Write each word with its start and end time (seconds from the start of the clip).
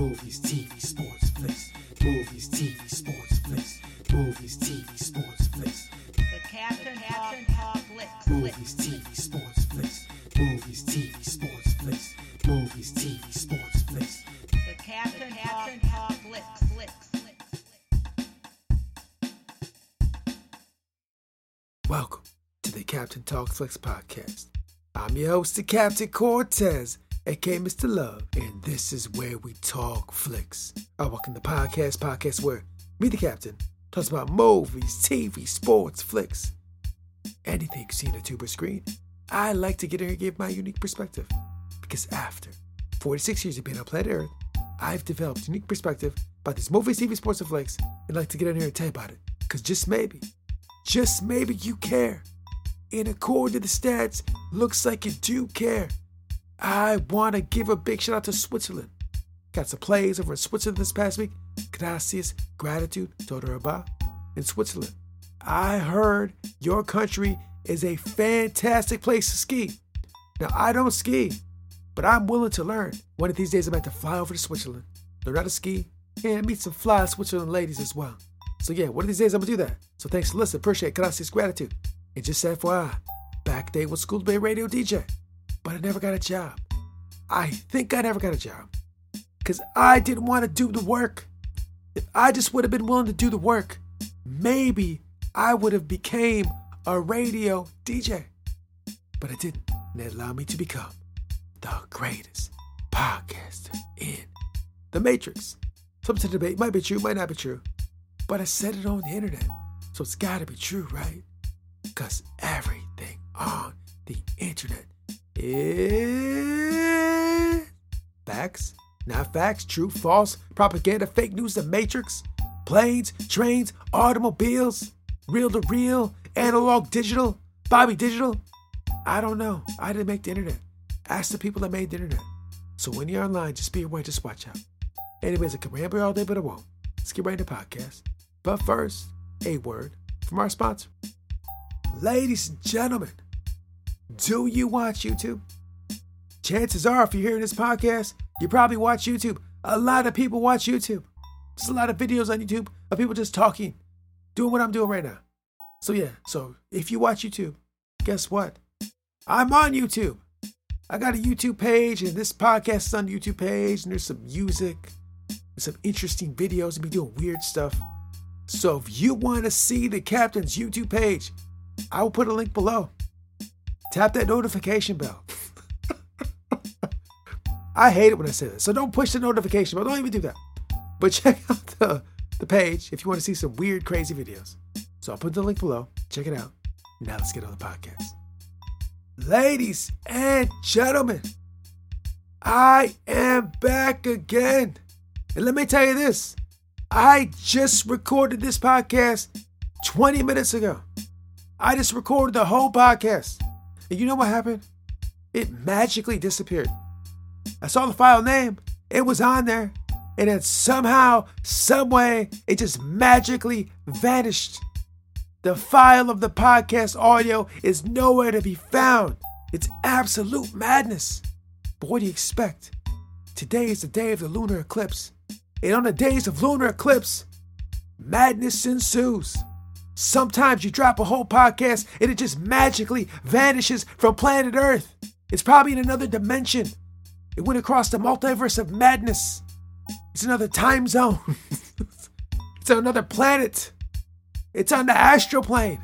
Movies, 0.00 0.40
TV, 0.40 0.80
sports, 0.80 1.28
flicks. 1.28 1.72
Movies, 2.02 2.48
TV, 2.48 2.88
sports, 2.88 3.38
flicks. 3.40 3.82
Movies, 4.10 4.56
TV, 4.56 4.98
sports, 4.98 5.48
flicks. 5.48 5.90
The 6.16 6.40
Captain 6.48 6.96
Captain 6.96 7.44
Flicks. 7.92 8.26
Movies, 8.26 8.74
TV, 8.76 9.14
sports, 9.14 9.66
flicks. 9.66 10.08
Movies, 10.38 10.84
TV, 10.84 11.22
sports, 11.22 11.74
flicks. 11.74 12.14
Movies, 12.46 12.94
TV, 12.94 13.30
sports, 13.30 13.82
flicks. 13.82 14.24
The 14.50 14.82
Captain 14.82 15.32
Captain 15.32 15.80
Talk 15.90 16.12
Flicks. 16.12 16.62
Flicks. 16.72 17.10
Welcome 21.90 22.22
to 22.62 22.72
the 22.72 22.84
Captain 22.84 23.22
Talk 23.22 23.50
Flicks 23.50 23.76
podcast. 23.76 24.46
I'm 24.94 25.14
your 25.14 25.32
host, 25.32 25.56
the 25.56 25.62
Captain 25.62 26.08
Quartez, 26.08 26.96
aka 27.30 27.58
Mr. 27.58 27.88
Love, 27.88 28.24
and 28.34 28.60
this 28.64 28.92
is 28.92 29.08
where 29.10 29.38
we 29.38 29.52
talk 29.62 30.10
flicks. 30.12 30.74
I 30.98 31.06
welcome 31.06 31.32
the 31.32 31.40
podcast, 31.40 31.98
podcast 31.98 32.42
where 32.42 32.64
me, 32.98 33.08
the 33.08 33.16
Captain, 33.16 33.56
talks 33.92 34.08
about 34.08 34.30
movies, 34.30 34.96
TV, 35.08 35.46
sports, 35.46 36.02
flicks, 36.02 36.50
anything 37.44 37.82
you 37.82 37.92
see 37.92 38.08
on 38.08 38.20
tuber 38.22 38.48
screen. 38.48 38.82
I 39.30 39.52
like 39.52 39.76
to 39.78 39.86
get 39.86 40.00
in 40.00 40.08
here 40.08 40.12
and 40.14 40.18
give 40.18 40.38
my 40.40 40.48
unique 40.48 40.80
perspective 40.80 41.28
because 41.80 42.08
after 42.10 42.50
46 43.00 43.44
years 43.44 43.58
of 43.58 43.64
being 43.64 43.78
on 43.78 43.84
planet 43.84 44.10
Earth, 44.10 44.30
I've 44.80 45.04
developed 45.04 45.46
unique 45.46 45.68
perspective 45.68 46.14
about 46.40 46.56
these 46.56 46.70
movies, 46.72 46.98
TV, 46.98 47.14
sports, 47.16 47.40
and 47.40 47.48
flicks, 47.48 47.78
and 48.08 48.16
like 48.16 48.28
to 48.30 48.38
get 48.38 48.48
in 48.48 48.56
here 48.56 48.64
and 48.64 48.74
tell 48.74 48.86
you 48.86 48.90
about 48.90 49.10
it. 49.10 49.18
Because 49.38 49.62
just 49.62 49.86
maybe, 49.86 50.20
just 50.84 51.22
maybe 51.22 51.54
you 51.54 51.76
care. 51.76 52.24
And 52.92 53.06
according 53.06 53.52
to 53.52 53.60
the 53.60 53.68
stats, 53.68 54.28
looks 54.52 54.84
like 54.84 55.04
you 55.04 55.12
do 55.12 55.46
care. 55.46 55.86
I 56.60 56.98
want 57.08 57.34
to 57.34 57.40
give 57.40 57.68
a 57.68 57.76
big 57.76 58.00
shout 58.00 58.16
out 58.16 58.24
to 58.24 58.32
Switzerland. 58.32 58.90
Got 59.52 59.68
some 59.68 59.80
plays 59.80 60.20
over 60.20 60.32
in 60.32 60.36
Switzerland 60.36 60.76
this 60.78 60.92
past 60.92 61.18
week. 61.18 61.30
Gracias, 61.72 62.34
gratitude, 62.58 63.10
Todoraba, 63.24 63.86
in 64.36 64.42
Switzerland. 64.42 64.92
I 65.40 65.78
heard 65.78 66.34
your 66.60 66.84
country 66.84 67.38
is 67.64 67.84
a 67.84 67.96
fantastic 67.96 69.00
place 69.00 69.30
to 69.30 69.36
ski. 69.36 69.72
Now, 70.40 70.48
I 70.54 70.72
don't 70.72 70.90
ski, 70.90 71.32
but 71.94 72.04
I'm 72.04 72.26
willing 72.26 72.50
to 72.52 72.64
learn. 72.64 72.92
One 73.16 73.30
of 73.30 73.36
these 73.36 73.50
days, 73.50 73.66
I'm 73.66 73.72
going 73.72 73.82
to 73.84 73.90
fly 73.90 74.18
over 74.18 74.34
to 74.34 74.40
Switzerland, 74.40 74.84
learn 75.24 75.36
how 75.36 75.42
to 75.42 75.50
ski, 75.50 75.88
and 76.24 76.46
meet 76.46 76.60
some 76.60 76.72
fly 76.72 77.04
Switzerland 77.06 77.52
ladies 77.52 77.80
as 77.80 77.94
well. 77.94 78.16
So, 78.60 78.72
yeah, 78.72 78.88
one 78.88 79.04
of 79.04 79.08
these 79.08 79.18
days, 79.18 79.34
I'm 79.34 79.40
going 79.40 79.52
to 79.52 79.56
do 79.56 79.64
that. 79.64 79.76
So, 79.98 80.08
thanks 80.08 80.30
for. 80.30 80.42
Appreciate 80.42 80.90
it. 80.90 80.94
Gracias, 80.94 81.30
gratitude. 81.30 81.74
And 82.14 82.24
just 82.24 82.44
FYI, 82.44 82.94
back 83.44 83.72
day 83.72 83.86
was 83.86 84.00
School 84.00 84.20
Bay 84.20 84.38
Radio 84.38 84.66
DJ, 84.66 85.04
but 85.70 85.76
I 85.76 85.86
never 85.86 86.00
got 86.00 86.14
a 86.14 86.18
job. 86.18 86.58
I 87.28 87.46
think 87.46 87.94
I 87.94 88.00
never 88.00 88.18
got 88.18 88.34
a 88.34 88.36
job 88.36 88.74
because 89.38 89.60
I 89.76 90.00
didn't 90.00 90.24
want 90.24 90.42
to 90.42 90.48
do 90.48 90.72
the 90.72 90.84
work. 90.84 91.28
If 91.94 92.06
I 92.12 92.32
just 92.32 92.52
would 92.52 92.64
have 92.64 92.72
been 92.72 92.86
willing 92.86 93.06
to 93.06 93.12
do 93.12 93.30
the 93.30 93.38
work, 93.38 93.78
maybe 94.26 95.00
I 95.32 95.54
would 95.54 95.72
have 95.72 95.86
became 95.86 96.46
a 96.88 96.98
radio 96.98 97.68
DJ. 97.84 98.24
But 99.20 99.30
I 99.30 99.34
didn't. 99.36 99.70
And 99.92 100.02
it 100.02 100.14
allowed 100.14 100.38
me 100.38 100.44
to 100.46 100.56
become 100.56 100.90
the 101.60 101.80
greatest 101.88 102.50
podcaster 102.90 103.76
in 103.96 104.24
the 104.90 104.98
Matrix. 104.98 105.56
Something 106.02 106.32
to 106.32 106.36
debate 106.36 106.58
might 106.58 106.72
be 106.72 106.80
true, 106.80 106.98
might 106.98 107.16
not 107.16 107.28
be 107.28 107.36
true. 107.36 107.60
But 108.26 108.40
I 108.40 108.44
said 108.44 108.74
it 108.74 108.86
on 108.86 109.02
the 109.02 109.14
internet. 109.14 109.46
So 109.92 110.02
it's 110.02 110.16
gotta 110.16 110.46
be 110.46 110.56
true, 110.56 110.88
right? 110.90 111.22
Because 111.84 112.24
everything 112.40 113.20
on 113.36 113.74
the 114.06 114.16
internet 114.38 114.86
is 115.42 116.50
facts, 118.26 118.74
not 119.06 119.32
facts, 119.32 119.64
true, 119.64 119.90
false, 119.90 120.36
propaganda, 120.54 121.06
fake 121.06 121.32
news, 121.32 121.54
the 121.54 121.62
matrix, 121.62 122.22
planes, 122.66 123.12
trains, 123.28 123.72
automobiles, 123.92 124.92
real 125.28 125.50
to 125.50 125.60
real, 125.68 126.14
analog, 126.36 126.90
digital, 126.90 127.38
Bobby 127.70 127.94
digital. 127.94 128.34
I 129.06 129.20
don't 129.20 129.38
know. 129.38 129.62
I 129.78 129.92
didn't 129.92 130.08
make 130.08 130.24
the 130.24 130.30
internet. 130.30 130.58
Ask 131.08 131.30
the 131.30 131.38
people 131.38 131.62
that 131.62 131.70
made 131.70 131.90
the 131.90 131.98
internet. 131.98 132.20
So 132.76 132.90
when 132.90 133.08
you're 133.08 133.22
online, 133.22 133.54
just 133.54 133.72
be 133.72 133.82
aware, 133.82 134.02
just 134.02 134.24
watch 134.24 134.48
out. 134.48 134.58
Anyways, 135.22 135.54
I 135.54 135.58
can 135.58 135.70
ramble 135.70 136.02
all 136.02 136.12
day, 136.12 136.24
but 136.24 136.36
I 136.36 136.40
won't. 136.40 136.64
Let's 136.98 137.12
get 137.12 137.24
right 137.24 137.38
into 137.38 137.44
the 137.44 137.54
podcast. 137.54 138.02
But 138.42 138.62
first, 138.62 139.06
a 139.46 139.58
word 139.58 139.92
from 140.26 140.40
our 140.40 140.50
sponsor. 140.50 140.88
Ladies 142.00 142.48
and 142.48 142.60
gentlemen, 142.62 143.12
do 144.16 144.46
you 144.46 144.66
watch 144.66 145.00
YouTube? 145.00 145.40
Chances 146.42 146.86
are, 146.86 147.04
if 147.04 147.14
you're 147.14 147.22
hearing 147.22 147.40
this 147.40 147.52
podcast, 147.52 148.14
you 148.40 148.48
probably 148.48 148.76
watch 148.76 149.04
YouTube. 149.04 149.38
A 149.64 149.78
lot 149.78 150.06
of 150.06 150.14
people 150.14 150.40
watch 150.40 150.64
YouTube. 150.64 151.04
There's 151.56 151.68
a 151.68 151.74
lot 151.74 151.90
of 151.90 151.96
videos 151.96 152.30
on 152.30 152.40
YouTube 152.40 152.68
of 152.90 152.98
people 152.98 153.14
just 153.14 153.34
talking, 153.34 153.74
doing 154.34 154.50
what 154.50 154.60
I'm 154.60 154.72
doing 154.72 154.88
right 154.88 155.04
now. 155.04 155.18
So, 155.82 155.92
yeah, 155.92 156.10
so 156.26 156.56
if 156.70 156.90
you 156.90 156.98
watch 156.98 157.22
YouTube, 157.22 157.54
guess 158.04 158.30
what? 158.30 158.58
I'm 159.26 159.52
on 159.52 159.72
YouTube. 159.72 160.18
I 160.88 160.98
got 160.98 161.14
a 161.14 161.18
YouTube 161.18 161.58
page, 161.58 162.02
and 162.02 162.16
this 162.16 162.32
podcast 162.32 162.86
is 162.86 162.94
on 162.94 163.06
the 163.06 163.18
YouTube 163.18 163.36
page, 163.36 163.84
and 163.84 163.92
there's 163.92 164.04
some 164.04 164.24
music, 164.24 164.76
some 165.56 165.76
interesting 165.82 166.34
videos, 166.34 166.76
and 166.76 166.84
me 166.84 166.90
doing 166.90 167.14
weird 167.16 167.42
stuff. 167.42 167.78
So 168.46 168.78
if 168.78 169.00
you 169.00 169.14
want 169.14 169.44
to 169.44 169.50
see 169.50 169.86
the 169.86 170.00
captain's 170.00 170.56
YouTube 170.56 170.90
page, 170.90 171.30
I 171.92 172.02
will 172.02 172.10
put 172.10 172.28
a 172.28 172.32
link 172.32 172.52
below. 172.52 172.90
Tap 173.90 174.12
that 174.12 174.28
notification 174.28 174.96
bell. 174.96 175.24
I 177.76 177.90
hate 177.90 178.12
it 178.12 178.18
when 178.18 178.28
I 178.28 178.30
say 178.30 178.48
this, 178.48 178.62
so 178.62 178.72
don't 178.72 178.92
push 178.92 179.12
the 179.12 179.18
notification 179.18 179.76
bell. 179.76 179.84
Don't 179.84 179.98
even 179.98 180.10
do 180.10 180.20
that. 180.20 180.36
But 181.00 181.12
check 181.12 181.38
out 181.50 181.66
the, 181.78 182.02
the 182.38 182.46
page 182.46 182.92
if 182.92 183.04
you 183.04 183.08
want 183.08 183.18
to 183.18 183.24
see 183.24 183.34
some 183.34 183.54
weird, 183.56 183.84
crazy 183.84 184.14
videos. 184.14 184.56
So 185.00 185.12
I'll 185.12 185.18
put 185.18 185.34
the 185.34 185.42
link 185.42 185.58
below. 185.58 185.88
Check 186.08 186.26
it 186.26 186.34
out. 186.34 186.52
Now 187.00 187.16
let's 187.16 187.32
get 187.32 187.44
on 187.44 187.50
the 187.50 187.56
podcast. 187.56 188.02
Ladies 189.16 189.90
and 190.06 190.48
gentlemen, 190.62 191.22
I 192.42 192.94
am 193.08 193.52
back 193.60 194.06
again. 194.06 194.76
And 195.34 195.44
let 195.44 195.54
me 195.54 195.66
tell 195.66 195.84
you 195.84 195.94
this 195.94 196.36
I 196.90 197.30
just 197.42 197.86
recorded 197.86 198.40
this 198.40 198.58
podcast 198.58 199.28
20 199.86 200.22
minutes 200.22 200.54
ago. 200.54 200.80
I 201.58 201.76
just 201.76 201.92
recorded 201.92 202.34
the 202.34 202.44
whole 202.44 202.70
podcast. 202.70 203.40
And 203.90 203.98
you 203.98 204.06
know 204.06 204.14
what 204.14 204.28
happened? 204.28 204.62
It 205.34 205.50
magically 205.50 206.18
disappeared. 206.18 206.68
I 207.60 207.66
saw 207.66 207.86
the 207.86 207.92
file 207.92 208.22
name, 208.22 208.58
it 208.88 209.02
was 209.02 209.20
on 209.20 209.44
there, 209.44 209.72
and 210.18 210.28
then 210.28 210.40
somehow, 210.40 211.26
someway, 211.42 212.28
it 212.46 212.58
just 212.58 212.80
magically 212.82 213.70
vanished. 213.86 214.58
The 215.42 215.56
file 215.56 216.10
of 216.10 216.20
the 216.20 216.30
podcast 216.30 216.98
audio 216.98 217.46
is 217.62 217.84
nowhere 217.84 218.30
to 218.30 218.42
be 218.42 218.54
found. 218.54 219.16
It's 219.52 219.68
absolute 219.84 220.54
madness. 220.54 221.22
But 221.78 221.88
what 221.88 222.00
do 222.00 222.06
you 222.06 222.10
expect? 222.10 222.72
Today 223.34 223.66
is 223.66 223.80
the 223.80 223.88
day 223.88 224.12
of 224.12 224.20
the 224.20 224.28
lunar 224.28 224.60
eclipse. 224.60 225.12
And 225.62 225.74
on 225.74 225.84
the 225.84 225.92
days 225.92 226.26
of 226.26 226.42
lunar 226.42 226.66
eclipse, 226.66 227.24
madness 227.98 228.66
ensues. 228.66 229.36
Sometimes 230.00 230.64
you 230.64 230.70
drop 230.70 230.98
a 230.98 231.04
whole 231.04 231.26
podcast 231.26 231.86
and 232.00 232.10
it 232.10 232.16
just 232.16 232.38
magically 232.38 233.06
vanishes 233.22 233.84
from 233.98 234.14
planet 234.14 234.54
Earth. 234.56 234.94
It's 235.30 235.42
probably 235.42 235.72
in 235.72 235.78
another 235.78 236.06
dimension. 236.06 236.68
It 237.36 237.42
went 237.42 237.58
across 237.58 237.90
the 237.90 237.98
multiverse 237.98 238.58
of 238.58 238.70
madness. 238.70 239.42
It's 240.14 240.22
another 240.22 240.48
time 240.48 240.88
zone. 240.88 241.18
it's 242.62 242.70
on 242.70 242.78
another 242.78 243.02
planet. 243.02 243.72
It's 244.54 244.72
on 244.72 244.86
the 244.86 244.96
astral 244.96 245.42
plane. 245.42 245.82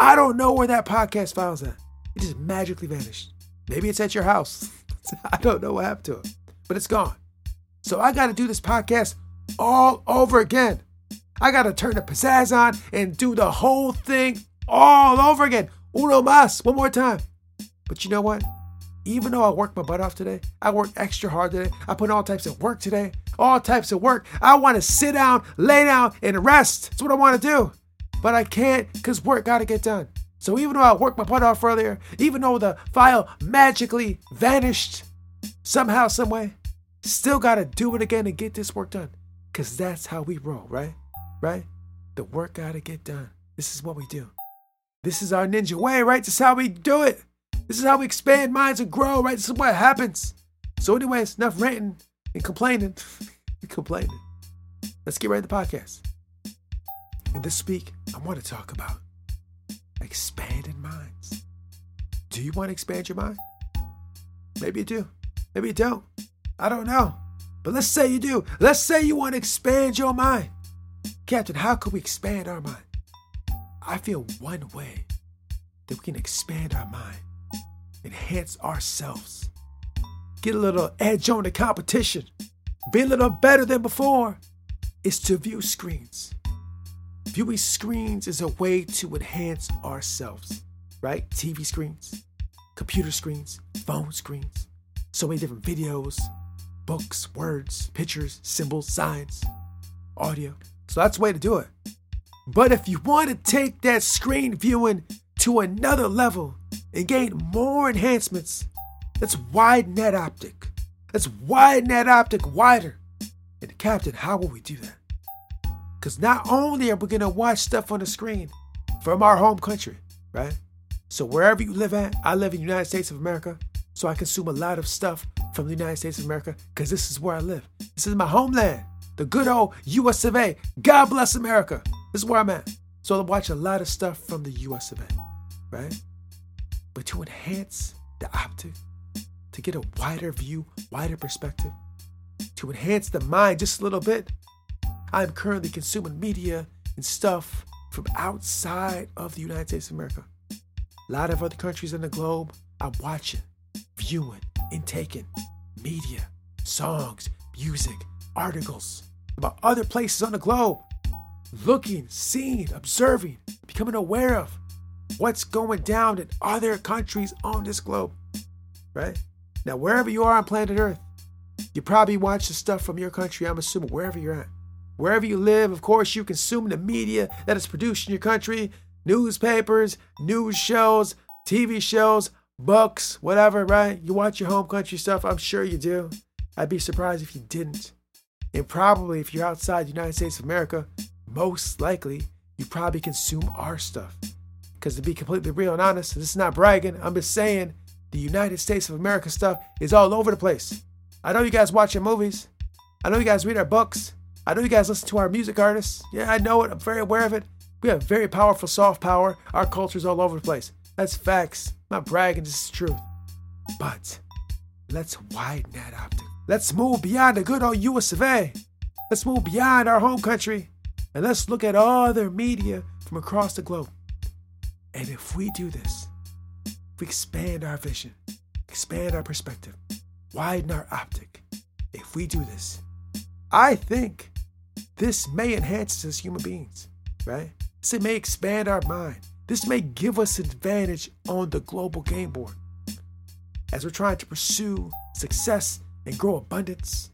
I 0.00 0.16
don't 0.16 0.36
know 0.36 0.52
where 0.52 0.66
that 0.66 0.84
podcast 0.84 1.36
file's 1.36 1.62
at. 1.62 1.76
It 2.16 2.22
just 2.22 2.38
magically 2.38 2.88
vanished. 2.88 3.32
Maybe 3.68 3.88
it's 3.88 4.00
at 4.00 4.16
your 4.16 4.24
house. 4.24 4.68
I 5.32 5.36
don't 5.36 5.62
know 5.62 5.74
what 5.74 5.84
happened 5.84 6.06
to 6.06 6.18
it, 6.18 6.28
but 6.66 6.76
it's 6.76 6.88
gone. 6.88 7.14
So 7.82 8.00
I 8.00 8.10
got 8.10 8.26
to 8.26 8.32
do 8.32 8.48
this 8.48 8.60
podcast 8.60 9.14
all 9.60 10.02
over 10.08 10.40
again. 10.40 10.80
I 11.40 11.50
got 11.50 11.64
to 11.64 11.72
turn 11.72 11.94
the 11.94 12.02
pizzazz 12.02 12.56
on 12.56 12.76
and 12.92 13.16
do 13.16 13.34
the 13.34 13.50
whole 13.50 13.92
thing 13.92 14.40
all 14.66 15.20
over 15.20 15.44
again. 15.44 15.70
Uno 15.96 16.22
más, 16.22 16.64
one 16.64 16.76
more 16.76 16.90
time. 16.90 17.20
But 17.88 18.04
you 18.04 18.10
know 18.10 18.20
what? 18.20 18.42
Even 19.04 19.32
though 19.32 19.44
I 19.44 19.50
worked 19.50 19.76
my 19.76 19.82
butt 19.82 20.00
off 20.00 20.14
today, 20.14 20.40
I 20.60 20.70
worked 20.70 20.92
extra 20.96 21.30
hard 21.30 21.52
today. 21.52 21.70
I 21.86 21.94
put 21.94 22.10
all 22.10 22.22
types 22.22 22.44
of 22.44 22.60
work 22.60 22.78
today, 22.80 23.12
all 23.38 23.58
types 23.60 23.90
of 23.90 24.02
work. 24.02 24.26
I 24.42 24.56
want 24.56 24.76
to 24.76 24.82
sit 24.82 25.12
down, 25.12 25.44
lay 25.56 25.84
down, 25.84 26.12
and 26.20 26.44
rest. 26.44 26.90
That's 26.90 27.02
what 27.02 27.12
I 27.12 27.14
want 27.14 27.40
to 27.40 27.48
do. 27.48 27.72
But 28.22 28.34
I 28.34 28.44
can't 28.44 28.92
because 28.92 29.24
work 29.24 29.44
got 29.46 29.58
to 29.58 29.64
get 29.64 29.82
done. 29.82 30.08
So 30.38 30.58
even 30.58 30.74
though 30.74 30.82
I 30.82 30.92
worked 30.92 31.18
my 31.18 31.24
butt 31.24 31.42
off 31.42 31.64
earlier, 31.64 31.98
even 32.18 32.42
though 32.42 32.58
the 32.58 32.76
file 32.92 33.28
magically 33.42 34.20
vanished 34.32 35.04
somehow, 35.62 36.08
someway, 36.08 36.54
still 37.02 37.38
got 37.38 37.56
to 37.56 37.64
do 37.64 37.94
it 37.96 38.02
again 38.02 38.26
and 38.26 38.36
get 38.36 38.54
this 38.54 38.74
work 38.74 38.90
done. 38.90 39.10
Because 39.50 39.76
that's 39.76 40.06
how 40.06 40.22
we 40.22 40.38
roll, 40.38 40.66
right? 40.68 40.94
Right? 41.40 41.64
The 42.14 42.24
work 42.24 42.54
got 42.54 42.72
to 42.72 42.80
get 42.80 43.04
done. 43.04 43.30
This 43.56 43.74
is 43.74 43.82
what 43.82 43.96
we 43.96 44.06
do. 44.08 44.30
This 45.04 45.22
is 45.22 45.32
our 45.32 45.46
ninja 45.46 45.74
way, 45.74 46.02
right? 46.02 46.24
This 46.24 46.34
is 46.34 46.38
how 46.38 46.54
we 46.54 46.68
do 46.68 47.02
it. 47.02 47.22
This 47.66 47.78
is 47.78 47.84
how 47.84 47.98
we 47.98 48.06
expand 48.06 48.52
minds 48.52 48.80
and 48.80 48.90
grow, 48.90 49.22
right? 49.22 49.36
This 49.36 49.48
is 49.48 49.54
what 49.54 49.74
happens. 49.74 50.34
So, 50.80 50.96
anyways, 50.96 51.36
enough 51.38 51.60
ranting 51.60 51.96
and 52.34 52.42
complaining. 52.42 52.96
complaining. 53.68 54.18
Let's 55.04 55.18
get 55.18 55.30
right 55.30 55.42
to 55.42 55.46
the 55.46 55.54
podcast. 55.54 56.00
And 57.34 57.44
this 57.44 57.66
week, 57.66 57.92
I 58.14 58.18
want 58.18 58.42
to 58.42 58.44
talk 58.44 58.72
about 58.72 58.98
expanding 60.00 60.80
minds. 60.80 61.42
Do 62.30 62.42
you 62.42 62.52
want 62.52 62.68
to 62.68 62.72
expand 62.72 63.08
your 63.08 63.16
mind? 63.16 63.38
Maybe 64.60 64.80
you 64.80 64.86
do. 64.86 65.08
Maybe 65.54 65.68
you 65.68 65.74
don't. 65.74 66.04
I 66.58 66.68
don't 66.68 66.86
know. 66.86 67.14
But 67.62 67.74
let's 67.74 67.86
say 67.86 68.06
you 68.06 68.18
do. 68.18 68.44
Let's 68.60 68.80
say 68.80 69.02
you 69.02 69.16
want 69.16 69.34
to 69.34 69.38
expand 69.38 69.98
your 69.98 70.14
mind. 70.14 70.50
Captain, 71.28 71.56
how 71.56 71.74
can 71.74 71.92
we 71.92 72.00
expand 72.00 72.48
our 72.48 72.62
mind? 72.62 72.82
I 73.86 73.98
feel 73.98 74.24
one 74.40 74.66
way 74.72 75.04
that 75.86 75.98
we 75.98 76.02
can 76.02 76.16
expand 76.16 76.74
our 76.74 76.86
mind, 76.86 77.18
enhance 78.02 78.58
ourselves, 78.60 79.50
get 80.40 80.54
a 80.54 80.58
little 80.58 80.90
edge 80.98 81.28
on 81.28 81.42
the 81.42 81.50
competition, 81.50 82.24
be 82.94 83.02
a 83.02 83.06
little 83.06 83.28
better 83.28 83.66
than 83.66 83.82
before, 83.82 84.38
is 85.04 85.20
to 85.20 85.36
view 85.36 85.60
screens. 85.60 86.32
Viewing 87.26 87.58
screens 87.58 88.26
is 88.26 88.40
a 88.40 88.48
way 88.48 88.84
to 88.84 89.14
enhance 89.14 89.68
ourselves, 89.84 90.62
right? 91.02 91.28
TV 91.28 91.66
screens, 91.66 92.24
computer 92.74 93.10
screens, 93.10 93.60
phone 93.84 94.12
screens, 94.12 94.66
so 95.12 95.28
many 95.28 95.38
different 95.38 95.62
videos, 95.62 96.18
books, 96.86 97.34
words, 97.34 97.90
pictures, 97.90 98.40
symbols, 98.42 98.90
signs, 98.90 99.44
audio. 100.16 100.54
So 100.88 101.00
that's 101.00 101.18
the 101.18 101.22
way 101.22 101.32
to 101.32 101.38
do 101.38 101.58
it. 101.58 101.68
But 102.46 102.72
if 102.72 102.88
you 102.88 102.98
want 103.04 103.28
to 103.28 103.34
take 103.34 103.82
that 103.82 104.02
screen 104.02 104.56
viewing 104.56 105.04
to 105.40 105.60
another 105.60 106.08
level 106.08 106.54
and 106.94 107.06
gain 107.06 107.32
more 107.52 107.90
enhancements, 107.90 108.66
let's 109.20 109.36
widen 109.36 109.94
that 109.96 110.14
optic. 110.14 110.68
Let's 111.12 111.28
widen 111.28 111.90
that 111.90 112.08
optic 112.08 112.54
wider. 112.54 112.98
And 113.60 113.76
Captain, 113.78 114.14
how 114.14 114.38
will 114.38 114.48
we 114.48 114.60
do 114.60 114.76
that? 114.76 114.94
Because 115.98 116.18
not 116.18 116.50
only 116.50 116.90
are 116.90 116.96
we 116.96 117.08
going 117.08 117.20
to 117.20 117.28
watch 117.28 117.58
stuff 117.58 117.92
on 117.92 118.00
the 118.00 118.06
screen 118.06 118.50
from 119.02 119.22
our 119.22 119.36
home 119.36 119.58
country, 119.58 119.96
right? 120.32 120.56
So 121.08 121.24
wherever 121.24 121.62
you 121.62 121.72
live 121.72 121.92
at, 121.92 122.14
I 122.24 122.34
live 122.34 122.52
in 122.54 122.60
the 122.60 122.66
United 122.66 122.84
States 122.84 123.10
of 123.10 123.18
America, 123.18 123.58
so 123.94 124.08
I 124.08 124.14
consume 124.14 124.48
a 124.48 124.52
lot 124.52 124.78
of 124.78 124.86
stuff 124.86 125.26
from 125.54 125.66
the 125.66 125.74
United 125.74 125.96
States 125.96 126.18
of 126.18 126.24
America 126.24 126.54
because 126.74 126.88
this 126.88 127.10
is 127.10 127.18
where 127.18 127.36
I 127.36 127.40
live. 127.40 127.68
This 127.94 128.06
is 128.06 128.14
my 128.14 128.26
homeland, 128.26 128.84
the 129.18 129.26
good 129.26 129.48
old 129.48 129.74
US 129.84 130.24
of 130.24 130.36
A. 130.36 130.56
God 130.80 131.06
bless 131.06 131.34
America. 131.34 131.82
This 132.12 132.22
is 132.22 132.24
where 132.24 132.40
I'm 132.40 132.48
at. 132.50 132.70
So 133.02 133.18
I 133.18 133.22
watch 133.22 133.50
a 133.50 133.54
lot 133.54 133.80
of 133.80 133.88
stuff 133.88 134.18
from 134.18 134.44
the 134.44 134.52
US 134.52 134.92
of 134.92 135.00
A, 135.00 135.06
right? 135.70 135.94
But 136.94 137.04
to 137.06 137.22
enhance 137.22 137.94
the 138.20 138.26
optic, 138.32 138.72
to 139.52 139.60
get 139.60 139.74
a 139.74 139.82
wider 139.98 140.30
view, 140.30 140.64
wider 140.92 141.16
perspective, 141.16 141.72
to 142.56 142.70
enhance 142.70 143.08
the 143.08 143.20
mind 143.20 143.58
just 143.58 143.80
a 143.80 143.82
little 143.82 144.00
bit, 144.00 144.30
I'm 145.12 145.32
currently 145.32 145.70
consuming 145.70 146.18
media 146.20 146.66
and 146.94 147.04
stuff 147.04 147.66
from 147.90 148.06
outside 148.16 149.08
of 149.16 149.34
the 149.34 149.40
United 149.40 149.68
States 149.68 149.90
of 149.90 149.96
America. 149.96 150.24
A 150.52 151.12
lot 151.12 151.30
of 151.30 151.42
other 151.42 151.56
countries 151.56 151.92
in 151.92 152.02
the 152.02 152.08
globe, 152.08 152.52
I'm 152.80 152.92
watching, 153.00 153.40
viewing, 153.96 154.42
and 154.70 154.86
taking 154.86 155.26
media, 155.82 156.28
songs, 156.62 157.30
music, 157.56 157.96
articles 158.36 159.07
about 159.38 159.58
other 159.62 159.84
places 159.84 160.22
on 160.22 160.32
the 160.32 160.38
globe. 160.38 160.78
Looking, 161.64 162.06
seeing, 162.10 162.68
observing, 162.74 163.38
becoming 163.66 163.94
aware 163.94 164.36
of 164.36 164.58
what's 165.16 165.44
going 165.44 165.80
down 165.80 166.18
in 166.18 166.28
other 166.42 166.76
countries 166.76 167.32
on 167.42 167.64
this 167.64 167.80
globe. 167.80 168.12
Right? 168.92 169.18
Now, 169.64 169.76
wherever 169.76 170.10
you 170.10 170.24
are 170.24 170.36
on 170.36 170.44
planet 170.44 170.78
Earth, 170.78 170.98
you 171.72 171.80
probably 171.80 172.16
watch 172.16 172.48
the 172.48 172.54
stuff 172.54 172.82
from 172.82 172.98
your 172.98 173.10
country, 173.10 173.46
I'm 173.46 173.58
assuming, 173.58 173.88
wherever 173.88 174.18
you're 174.18 174.40
at. 174.40 174.48
Wherever 174.96 175.24
you 175.24 175.38
live, 175.38 175.70
of 175.70 175.80
course, 175.80 176.14
you 176.14 176.24
consume 176.24 176.68
the 176.68 176.76
media 176.76 177.28
that 177.46 177.56
is 177.56 177.66
produced 177.66 178.08
in 178.08 178.12
your 178.12 178.20
country 178.20 178.70
newspapers, 179.04 179.96
news 180.20 180.56
shows, 180.56 181.14
TV 181.46 181.80
shows, 181.80 182.30
books, 182.58 183.22
whatever, 183.22 183.64
right? 183.64 184.00
You 184.02 184.12
watch 184.12 184.38
your 184.38 184.50
home 184.50 184.66
country 184.66 184.98
stuff, 184.98 185.24
I'm 185.24 185.38
sure 185.38 185.64
you 185.64 185.78
do. 185.78 186.10
I'd 186.58 186.68
be 186.68 186.78
surprised 186.78 187.22
if 187.22 187.34
you 187.34 187.40
didn't. 187.40 187.92
And 188.54 188.66
probably 188.66 189.20
if 189.20 189.34
you're 189.34 189.46
outside 189.46 189.86
the 189.86 189.92
United 189.92 190.14
States 190.14 190.38
of 190.38 190.44
America, 190.44 190.86
most 191.26 191.80
likely 191.80 192.22
you 192.56 192.64
probably 192.66 193.00
consume 193.00 193.48
our 193.56 193.78
stuff. 193.78 194.16
Because 194.74 194.96
to 194.96 195.02
be 195.02 195.14
completely 195.14 195.50
real 195.50 195.72
and 195.72 195.82
honest, 195.82 196.14
this 196.14 196.30
is 196.30 196.36
not 196.36 196.54
bragging, 196.54 196.98
I'm 197.02 197.14
just 197.14 197.32
saying 197.32 197.74
the 198.10 198.18
United 198.18 198.58
States 198.58 198.88
of 198.88 198.94
America 198.94 199.30
stuff 199.30 199.62
is 199.80 199.92
all 199.92 200.14
over 200.14 200.30
the 200.30 200.36
place. 200.36 200.82
I 201.22 201.32
know 201.32 201.42
you 201.42 201.50
guys 201.50 201.72
watch 201.72 201.94
your 201.94 202.02
movies. 202.02 202.48
I 203.04 203.10
know 203.10 203.18
you 203.18 203.24
guys 203.24 203.44
read 203.44 203.56
our 203.56 203.64
books. 203.64 204.14
I 204.46 204.54
know 204.54 204.62
you 204.62 204.68
guys 204.68 204.88
listen 204.88 205.08
to 205.08 205.18
our 205.18 205.28
music 205.28 205.58
artists. 205.58 206.02
Yeah, 206.12 206.30
I 206.30 206.38
know 206.38 206.62
it. 206.62 206.72
I'm 206.72 206.78
very 206.78 207.00
aware 207.00 207.24
of 207.24 207.32
it. 207.32 207.44
We 207.82 207.90
have 207.90 208.02
very 208.02 208.28
powerful 208.28 208.66
soft 208.66 209.00
power. 209.00 209.36
Our 209.52 209.66
culture's 209.66 210.04
all 210.04 210.20
over 210.20 210.36
the 210.36 210.42
place. 210.42 210.72
That's 210.96 211.16
facts. 211.16 211.74
I'm 211.90 211.98
not 211.98 212.06
bragging, 212.06 212.44
this 212.44 212.64
is 212.64 212.70
truth. 212.70 212.98
But 213.78 214.18
let's 214.90 215.20
widen 215.20 215.70
that 215.72 215.94
optic. 215.94 216.27
Let's 216.48 216.72
move 216.72 217.02
beyond 217.02 217.36
the 217.36 217.42
good 217.42 217.62
old 217.62 217.76
US 217.76 218.10
of 218.12 218.22
A. 218.22 218.54
Let's 219.10 219.26
move 219.26 219.44
beyond 219.44 219.86
our 219.86 220.00
home 220.00 220.22
country 220.22 220.70
and 221.14 221.22
let's 221.22 221.50
look 221.50 221.62
at 221.62 221.76
other 221.76 222.30
media 222.30 222.82
from 223.04 223.18
across 223.18 223.52
the 223.52 223.60
globe. 223.60 223.90
And 224.94 225.10
if 225.10 225.36
we 225.36 225.50
do 225.50 225.68
this, 225.68 226.06
if 226.64 226.74
we 227.00 227.06
expand 227.06 227.64
our 227.64 227.76
vision, 227.76 228.14
expand 228.66 229.14
our 229.14 229.22
perspective, 229.22 229.74
widen 230.32 230.70
our 230.70 230.86
optic, 230.90 231.42
if 231.92 232.16
we 232.16 232.26
do 232.26 232.42
this, 232.44 232.80
I 233.52 233.74
think 233.74 234.30
this 234.96 235.28
may 235.28 235.54
enhance 235.54 235.98
us 235.98 236.04
as 236.06 236.18
human 236.18 236.42
beings, 236.42 236.88
right? 237.26 237.50
This 237.82 238.00
may 238.00 238.16
expand 238.16 238.68
our 238.68 238.80
mind. 238.88 239.18
This 239.46 239.66
may 239.66 239.82
give 239.82 240.18
us 240.18 240.38
advantage 240.38 241.10
on 241.28 241.50
the 241.50 241.60
global 241.60 242.00
game 242.00 242.30
board. 242.30 242.54
As 243.70 243.84
we're 243.84 243.90
trying 243.90 244.16
to 244.16 244.26
pursue 244.26 244.90
success 245.14 245.80
and 246.08 246.18
grow 246.18 246.36
abundance, 246.36 247.10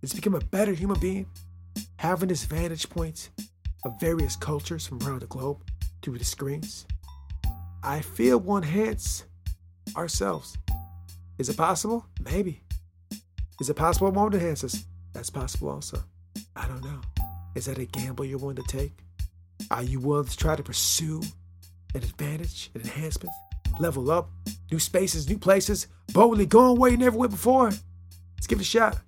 it's 0.00 0.14
become 0.14 0.34
a 0.34 0.40
better 0.40 0.72
human 0.72 0.98
being, 0.98 1.26
having 1.96 2.30
this 2.30 2.44
vantage 2.44 2.88
point 2.88 3.28
of 3.84 4.00
various 4.00 4.36
cultures 4.36 4.86
from 4.86 5.02
around 5.02 5.20
the 5.20 5.26
globe 5.26 5.58
through 6.00 6.16
the 6.16 6.24
screens. 6.24 6.86
I 7.82 8.00
feel 8.00 8.40
will 8.40 8.56
enhance 8.56 9.26
ourselves. 9.94 10.56
Is 11.36 11.50
it 11.50 11.58
possible? 11.58 12.06
Maybe. 12.22 12.62
Is 13.60 13.68
it 13.68 13.74
possible 13.74 14.08
it 14.08 14.14
won't 14.14 14.34
enhance 14.34 14.64
us? 14.64 14.82
That's 15.12 15.28
possible 15.28 15.68
also. 15.68 16.02
I 16.56 16.66
don't 16.68 16.82
know. 16.82 17.02
Is 17.54 17.66
that 17.66 17.76
a 17.76 17.84
gamble 17.84 18.24
you're 18.24 18.38
willing 18.38 18.56
to 18.56 18.62
take? 18.62 18.92
Are 19.70 19.82
you 19.82 20.00
willing 20.00 20.24
to 20.26 20.36
try 20.38 20.56
to 20.56 20.62
pursue 20.62 21.20
an 21.94 22.02
advantage, 22.02 22.70
an 22.74 22.80
enhancement, 22.80 23.34
level 23.78 24.10
up, 24.10 24.30
new 24.72 24.78
spaces, 24.78 25.28
new 25.28 25.36
places, 25.38 25.86
boldly 26.14 26.46
going 26.46 26.80
where 26.80 26.90
you 26.90 26.96
never 26.96 27.18
went 27.18 27.32
before? 27.32 27.72
Let's 28.38 28.46
give 28.46 28.60
it 28.60 28.62
a 28.62 28.64
shot. 28.64 28.98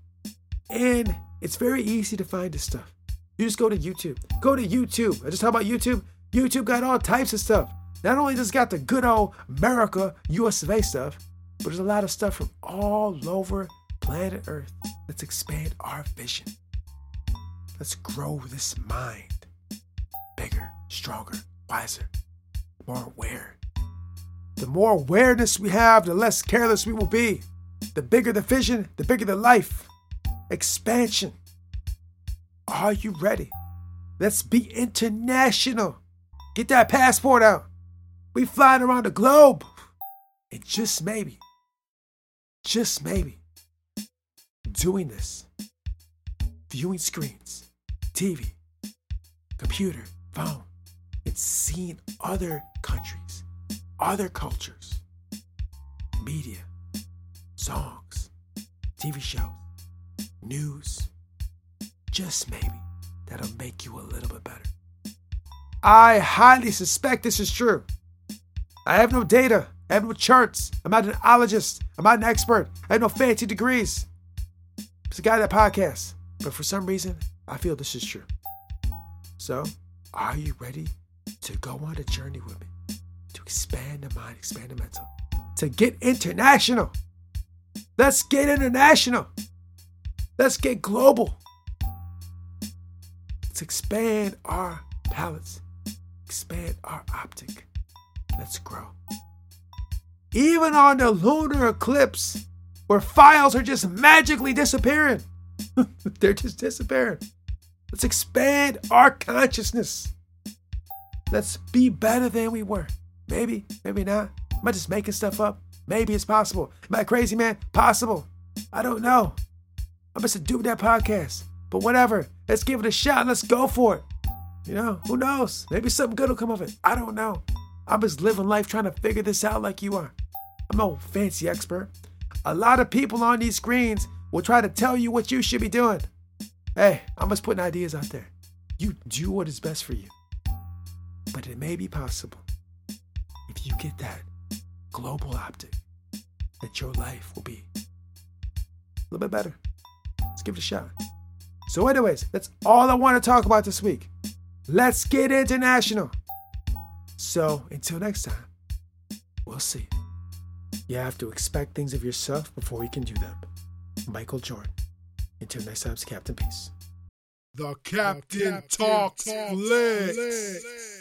And 0.69 1.15
it's 1.41 1.55
very 1.55 1.83
easy 1.83 2.17
to 2.17 2.25
find 2.25 2.53
this 2.53 2.65
stuff. 2.65 2.93
You 3.39 3.45
just 3.47 3.59
go 3.59 3.69
to 3.69 3.77
YouTube. 3.77 4.19
Go 4.41 4.57
to 4.57 4.67
YouTube. 4.67 5.25
I 5.25 5.31
just 5.31 5.41
talk 5.41 5.51
about 5.51 5.63
YouTube. 5.63 6.03
YouTube 6.33 6.65
got 6.65 6.83
all 6.83 6.99
types 6.99 7.33
of 7.33 7.39
stuff. 7.39 7.71
Not 8.03 8.19
only 8.19 8.35
does 8.35 8.51
it 8.51 8.53
got 8.53 8.71
the 8.71 8.79
good 8.79 9.05
old 9.05 9.35
America, 9.49 10.15
US 10.31 10.65
of 10.65 10.71
A 10.71 10.83
stuff, 10.83 11.17
but 11.59 11.67
there's 11.67 11.79
a 11.79 11.85
lot 11.85 12.03
of 12.03 12.11
stuff 12.11 12.35
from 12.35 12.51
all 12.63 13.17
over 13.29 13.69
planet 14.01 14.45
Earth. 14.49 14.73
Let's 15.07 15.23
expand 15.23 15.75
our 15.79 16.05
vision. 16.17 16.47
Let's 17.79 17.95
grow 17.95 18.43
this 18.49 18.77
mind 18.79 19.47
bigger, 20.37 20.71
stronger, 20.89 21.37
wiser, 21.69 22.09
more 22.87 23.05
aware. 23.05 23.57
The 24.57 24.67
more 24.67 24.93
awareness 24.93 25.61
we 25.61 25.71
have, 25.71 26.05
the 26.05 26.15
less 26.15 26.43
careless 26.43 26.87
we 26.87 26.93
will 26.93 27.07
be. 27.07 27.43
The 27.95 28.03
bigger 28.03 28.33
the 28.33 28.41
vision, 28.41 28.89
the 28.97 29.05
bigger 29.05 29.25
the 29.25 29.37
life. 29.37 29.87
Expansion. 30.51 31.33
Are 32.69 32.93
you 32.93 33.15
ready? 33.21 33.51
Let's 34.19 34.43
be 34.43 34.71
international. 34.73 35.99
Get 36.55 36.69
that 36.69 36.89
passport 36.89 37.43
out. 37.43 37.65
We 38.35 38.45
flying 38.45 38.83
around 38.83 39.07
the 39.07 39.11
globe. 39.11 39.65
And 40.53 40.65
just 40.65 41.05
maybe, 41.05 41.39
just 42.65 43.05
maybe, 43.05 43.39
doing 44.73 45.07
this, 45.09 45.47
viewing 46.71 46.99
screens, 46.99 47.71
TV, 48.15 48.53
computer, 49.59 50.05
phone, 50.33 50.65
and 51.25 51.39
seeing 51.39 52.01
other 52.21 52.63
countries, 52.83 53.45
other 54.01 54.29
cultures, 54.29 54.95
media, 56.25 56.59
songs, 57.61 58.31
TV 58.99 59.21
shows, 59.21 59.43
news. 60.43 61.09
Just 62.11 62.51
maybe 62.51 62.81
that'll 63.27 63.55
make 63.59 63.85
you 63.85 63.99
a 63.99 64.01
little 64.01 64.31
bit 64.31 64.43
better. 64.43 64.63
I 65.83 66.19
highly 66.19 66.71
suspect 66.71 67.23
this 67.23 67.39
is 67.39 67.53
true. 67.53 67.85
I 68.87 68.97
have 68.97 69.13
no 69.13 69.25
data. 69.25 69.67
I 69.91 69.95
have 69.95 70.05
no 70.05 70.15
charts. 70.15 70.71
I'm 70.85 70.91
not 70.91 71.05
an 71.05 71.13
ologist. 71.13 71.83
I'm 71.99 72.05
not 72.05 72.17
an 72.19 72.25
expert. 72.25 72.71
I 72.89 72.95
have 72.95 73.03
no 73.03 73.11
fancy 73.11 73.45
degrees. 73.45 74.07
It's 75.07 75.19
a 75.19 75.23
guy 75.23 75.39
that 75.39 75.51
podcasts, 75.51 76.15
but 76.43 76.55
for 76.55 76.63
some 76.63 76.87
reason, 76.87 77.17
I 77.47 77.59
feel 77.59 77.77
this 77.77 77.95
is 77.95 78.05
true. 78.05 78.25
So, 79.37 79.65
are 80.15 80.37
you 80.37 80.55
ready 80.59 80.89
to 81.43 81.59
go 81.59 81.79
on 81.85 81.97
a 81.99 82.05
journey 82.05 82.41
with 82.41 82.59
me? 82.59 82.97
To 83.35 83.43
expand 83.43 84.03
the 84.03 84.15
mind, 84.19 84.37
expand 84.39 84.71
the 84.71 84.77
mental, 84.77 85.07
to 85.57 85.69
get 85.69 85.97
international? 86.01 86.91
Let's 88.01 88.23
get 88.23 88.49
international. 88.49 89.27
Let's 90.39 90.57
get 90.57 90.81
global. 90.81 91.37
Let's 93.43 93.61
expand 93.61 94.39
our 94.47 94.81
palates, 95.05 95.61
expand 96.25 96.77
our 96.83 97.05
optic. 97.15 97.67
Let's 98.39 98.59
grow. 98.59 98.87
Even 100.33 100.75
on 100.75 100.97
the 100.97 101.11
lunar 101.11 101.69
eclipse, 101.69 102.47
where 102.87 103.03
files 103.03 103.55
are 103.55 103.63
just 103.63 103.87
magically 103.87 104.55
disappearing, 104.55 105.23
they're 106.21 106.33
just 106.33 106.59
disappearing. 106.59 107.19
Let's 107.93 108.05
expand 108.05 108.79
our 108.91 109.11
consciousness. 109.11 110.09
Let's 111.31 111.59
be 111.71 111.91
better 111.91 112.31
than 112.31 112.51
we 112.51 112.63
were. 112.63 112.87
Maybe, 113.29 113.67
maybe 113.85 114.05
not. 114.05 114.31
Am 114.55 114.67
I 114.67 114.73
just 114.73 114.89
making 114.89 115.13
stuff 115.13 115.39
up? 115.39 115.61
Maybe 115.91 116.15
it's 116.15 116.25
possible. 116.25 116.71
Am 116.89 117.01
I 117.01 117.03
crazy, 117.03 117.35
man? 117.35 117.59
Possible. 117.73 118.25
I 118.73 118.81
don't 118.81 119.03
know. 119.03 119.35
I'm 120.15 120.23
just 120.23 120.37
a 120.37 120.39
dude 120.39 120.63
that 120.63 120.79
podcast. 120.79 121.43
But 121.69 121.83
whatever. 121.83 122.29
Let's 122.49 122.63
give 122.63 122.79
it 122.79 122.87
a 122.87 122.93
shot. 122.93 123.27
Let's 123.27 123.43
go 123.43 123.67
for 123.67 123.97
it. 123.97 124.03
You 124.67 124.75
know, 124.75 125.01
who 125.09 125.17
knows? 125.17 125.67
Maybe 125.69 125.89
something 125.89 126.15
good 126.15 126.29
will 126.29 126.37
come 126.37 126.53
of 126.53 126.63
it. 126.63 126.77
I 126.85 126.95
don't 126.95 127.17
know. 127.17 127.43
I'm 127.89 128.01
just 128.03 128.21
living 128.21 128.47
life 128.47 128.69
trying 128.69 128.85
to 128.85 128.93
figure 128.93 129.25
this 129.25 129.43
out 129.43 129.63
like 129.63 129.83
you 129.83 129.97
are. 129.97 130.15
I'm 130.71 130.79
no 130.79 130.97
fancy 131.11 131.49
expert. 131.49 131.91
A 132.45 132.55
lot 132.55 132.79
of 132.79 132.89
people 132.89 133.25
on 133.25 133.41
these 133.41 133.57
screens 133.57 134.07
will 134.31 134.43
try 134.43 134.61
to 134.61 134.69
tell 134.69 134.97
you 134.97 135.11
what 135.11 135.33
you 135.33 135.43
should 135.43 135.61
be 135.61 135.69
doing. 135.69 136.01
Hey, 136.77 137.01
I'm 137.19 137.31
just 137.31 137.43
putting 137.43 137.65
ideas 137.65 137.97
out 137.97 138.11
there. 138.11 138.29
You 138.79 138.95
do 139.09 139.33
what 139.33 139.49
is 139.49 139.59
best 139.59 139.85
for 139.85 139.95
you. 139.95 140.07
But 141.35 141.49
it 141.49 141.59
may 141.59 141.75
be 141.75 141.89
possible 141.89 142.39
if 143.49 143.67
you 143.67 143.73
get 143.81 143.99
that 143.99 144.23
global 144.93 145.35
optic 145.35 145.73
that 146.61 146.81
your 146.81 146.93
life 146.93 147.33
will 147.35 147.43
be 147.43 147.65
a 147.75 147.81
little 149.11 149.19
bit 149.19 149.31
better. 149.31 149.55
Let's 150.21 150.43
give 150.43 150.55
it 150.55 150.59
a 150.59 150.63
shot. 150.63 150.91
So, 151.69 151.89
anyways, 151.89 152.27
that's 152.33 152.51
all 152.67 152.91
I 152.91 152.95
want 152.95 153.23
to 153.23 153.31
talk 153.31 153.47
about 153.47 153.65
this 153.65 153.83
week. 153.83 154.09
Let's 154.69 155.05
get 155.05 155.33
international. 155.33 156.11
So, 157.17 157.65
until 157.71 157.99
next 157.99 158.23
time, 158.23 158.45
we'll 159.47 159.59
see. 159.59 159.89
You 160.89 160.97
have 160.97 161.19
to 161.19 161.31
expect 161.31 161.75
things 161.75 161.95
of 161.95 162.05
yourself 162.05 162.55
before 162.55 162.83
you 162.83 162.91
can 162.91 163.05
do 163.05 163.15
them. 163.15 163.37
Michael 164.09 164.39
Jordan. 164.41 164.73
Until 165.41 165.63
next 165.63 165.81
time, 165.81 165.93
it's 165.93 166.05
Captain 166.05 166.35
Peace. 166.35 166.71
The 167.55 167.75
Captain, 167.85 168.63
Talks, 168.69 169.25
Flicks. 169.25 171.00